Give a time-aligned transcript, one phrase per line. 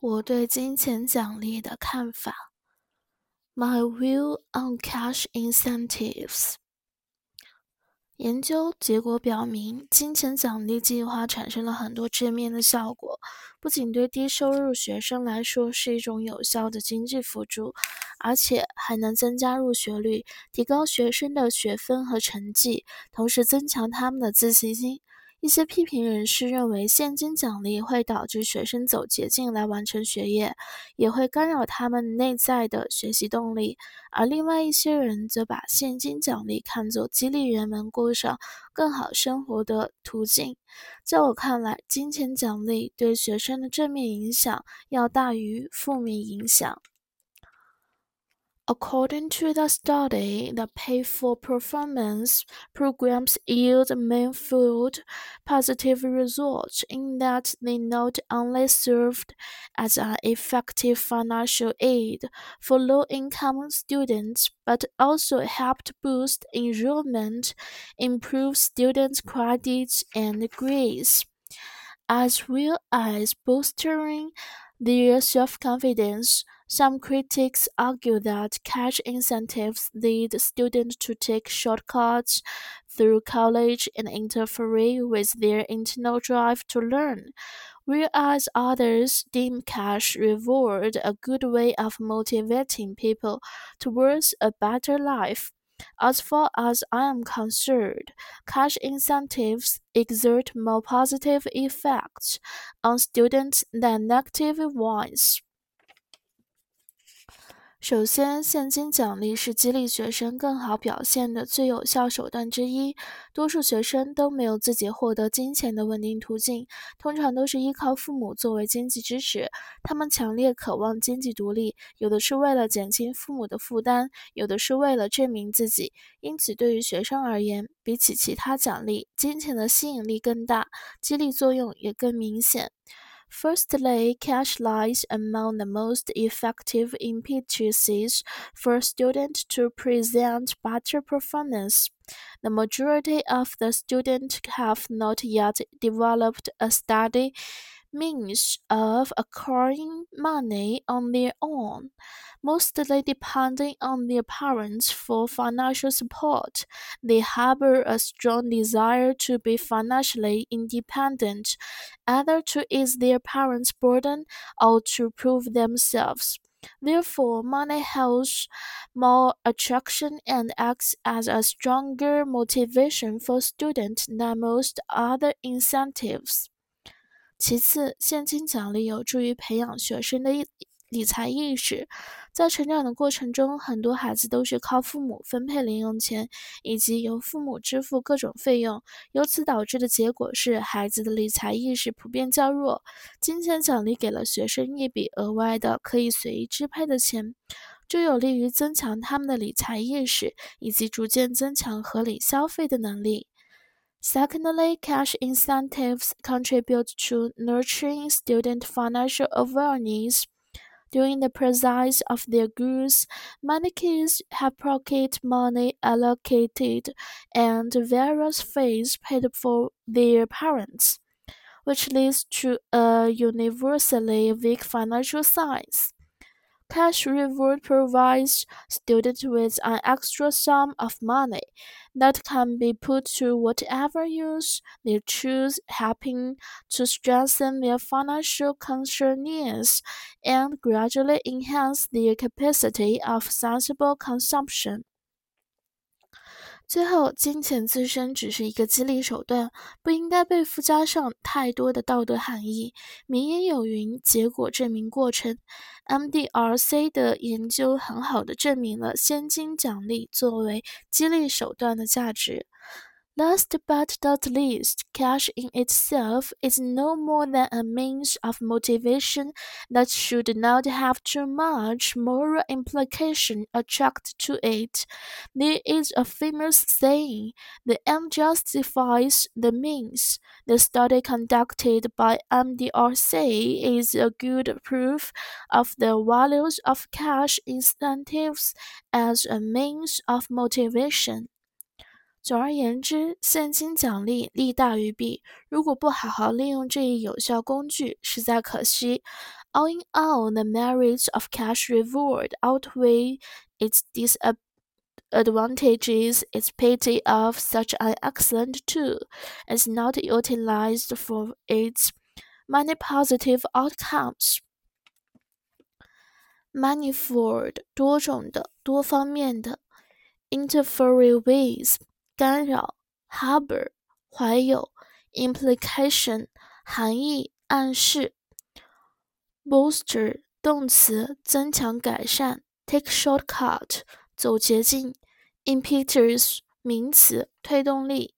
[0.00, 2.52] 我对金钱奖励的看法。
[3.56, 6.54] My view on cash incentives。
[8.14, 13.18] 研究结果表明，金钱奖励计划产生了很多正面的效果。
[13.60, 17.74] 不仅对低收入学生来说是一种有效的经济辅助，
[18.20, 25.00] 而且还能增加入学率，提高学生的学分和成绩，同时增强他们的自信心。
[25.40, 30.56] 一些批评人士认为，现金奖励会导致学生走捷径来完成学业，
[30.96, 33.76] 也会干扰他们内在的学习动力；
[34.10, 38.36] 而另外一些人则把现金奖励看作激励人们过上
[38.72, 40.56] 更好生活的途径。
[41.04, 46.82] 在我看来，金钱奖励对学生的正面影响要大于负面影响。
[48.70, 55.02] According to the study, the pay-for-performance programs yield manifold
[55.46, 59.34] positive results in that they not only served
[59.76, 62.28] as an effective financial aid
[62.60, 67.54] for low-income students, but also helped boost enrollment,
[67.96, 71.24] improve students' credits and grades,
[72.08, 74.30] as well as bolstering
[74.80, 76.44] their self-confidence.
[76.68, 82.42] Some critics argue that cash incentives lead students to take shortcuts
[82.88, 87.30] through college and interfere with their internal drive to learn,
[87.84, 93.40] whereas others deem cash reward a good way of motivating people
[93.80, 95.52] towards a better life.
[96.00, 98.12] As far as I am concerned,
[98.46, 102.38] cash incentives exert more positive effects
[102.84, 105.40] on students than negative ones.
[107.80, 112.96] 首先，现金奖励是激励学生更好表现的最有效手段之一。
[113.32, 116.66] 多数学生都没有自己获得金钱的稳定途径，
[116.98, 119.48] 通常都是依靠父母作为经济支持。
[119.84, 125.92] 他们强烈渴望经济独立，有的是为了减轻父母的负担，有的是为了证明自己。
[126.20, 130.66] 因此，对于学生而言，比起其他奖励，金钱的吸引力更大，
[131.00, 132.72] 激励作用也更明显。
[133.28, 138.22] Firstly, cash lies among the most effective impetuses
[138.54, 141.90] for students to present better performance.
[142.42, 147.34] The majority of the students have not yet developed a steady
[147.92, 151.90] means of acquiring money on their own,
[152.42, 156.66] mostly depending on their parents for financial support.
[157.02, 161.56] They harbor a strong desire to be financially independent,
[162.06, 164.24] either to ease their parents' burden
[164.60, 166.38] or to prove themselves.
[166.82, 168.48] Therefore, money holds
[168.94, 176.50] more attraction and acts as a stronger motivation for students than most other incentives.
[177.38, 180.32] 其次，现金奖励有助于培养学生的
[180.90, 181.88] 理财意识。
[182.32, 186.28] 在成长的过程中，很多孩子都是靠父母分配零用钱，
[186.62, 188.82] 以及由父母支付各种费用。
[189.12, 192.82] 由此导致的结果是，孩子的理财意识普遍较弱。
[193.20, 197.34] 金钱奖励给了学生一笔额外的可以随意支配的钱，
[197.86, 203.26] 这有利于增强他们的理财意识，以及逐渐增强合理消费的能力。
[204.00, 210.26] Secondly, cash incentives contribute to nurturing student financial awareness.
[210.90, 213.06] During the process of their goods,
[213.42, 216.94] many kids have pocket money allocated
[217.34, 220.98] and various fees paid for their parents,
[221.64, 225.92] which leads to a universally weak financial sense.
[226.70, 231.40] Cash reward provides students with an extra sum of money
[231.98, 236.36] that can be put to whatever use they choose, helping
[236.70, 239.82] to strengthen their financial consciousness
[240.24, 244.84] and gradually enhance their capacity of sensible consumption.
[246.68, 249.50] 最后，金钱自身只是一个激励手段，
[249.82, 252.74] 不应该被附加上太多的道德含义。
[253.06, 255.38] 名言有云：“结果证明过程。”
[255.88, 262.44] MDRC 的研究很好地证明了现金奖励作为激励手段的价值。
[263.18, 269.32] Last but not least, cash in itself is no more than a means of motivation
[269.68, 274.86] that should not have too much moral implication attached to it.
[275.34, 277.32] There is a famous saying,
[277.66, 280.20] the end justifies the means.
[280.46, 285.12] The study conducted by MDRC is a good proof
[285.50, 288.54] of the values of cash incentives
[288.92, 291.26] as a means of motivation.
[292.27, 295.21] 总而言之，现金奖励利大于弊。
[295.49, 299.03] 如果不好好利用这一有效工具，实在可惜。
[299.51, 303.19] All in all, the merits of cash reward outweigh
[303.59, 306.23] its disadvantages.
[306.31, 309.05] It's pity of such an excellent tool
[309.47, 311.91] is not utilized for its
[312.47, 314.39] many positive outcomes.
[316.53, 319.59] Manifold 多种的、多方面的，
[320.29, 321.79] interfere with
[322.18, 322.74] 干扰
[323.08, 323.70] ，harbor
[324.10, 324.72] 怀有
[325.12, 326.26] ，implication
[326.64, 328.12] 含义、暗示。
[329.44, 333.82] ，bolster 动词，增强、改善；take shortcut
[334.16, 334.96] 走捷径
[335.44, 338.16] ；impetus 名词，推动力。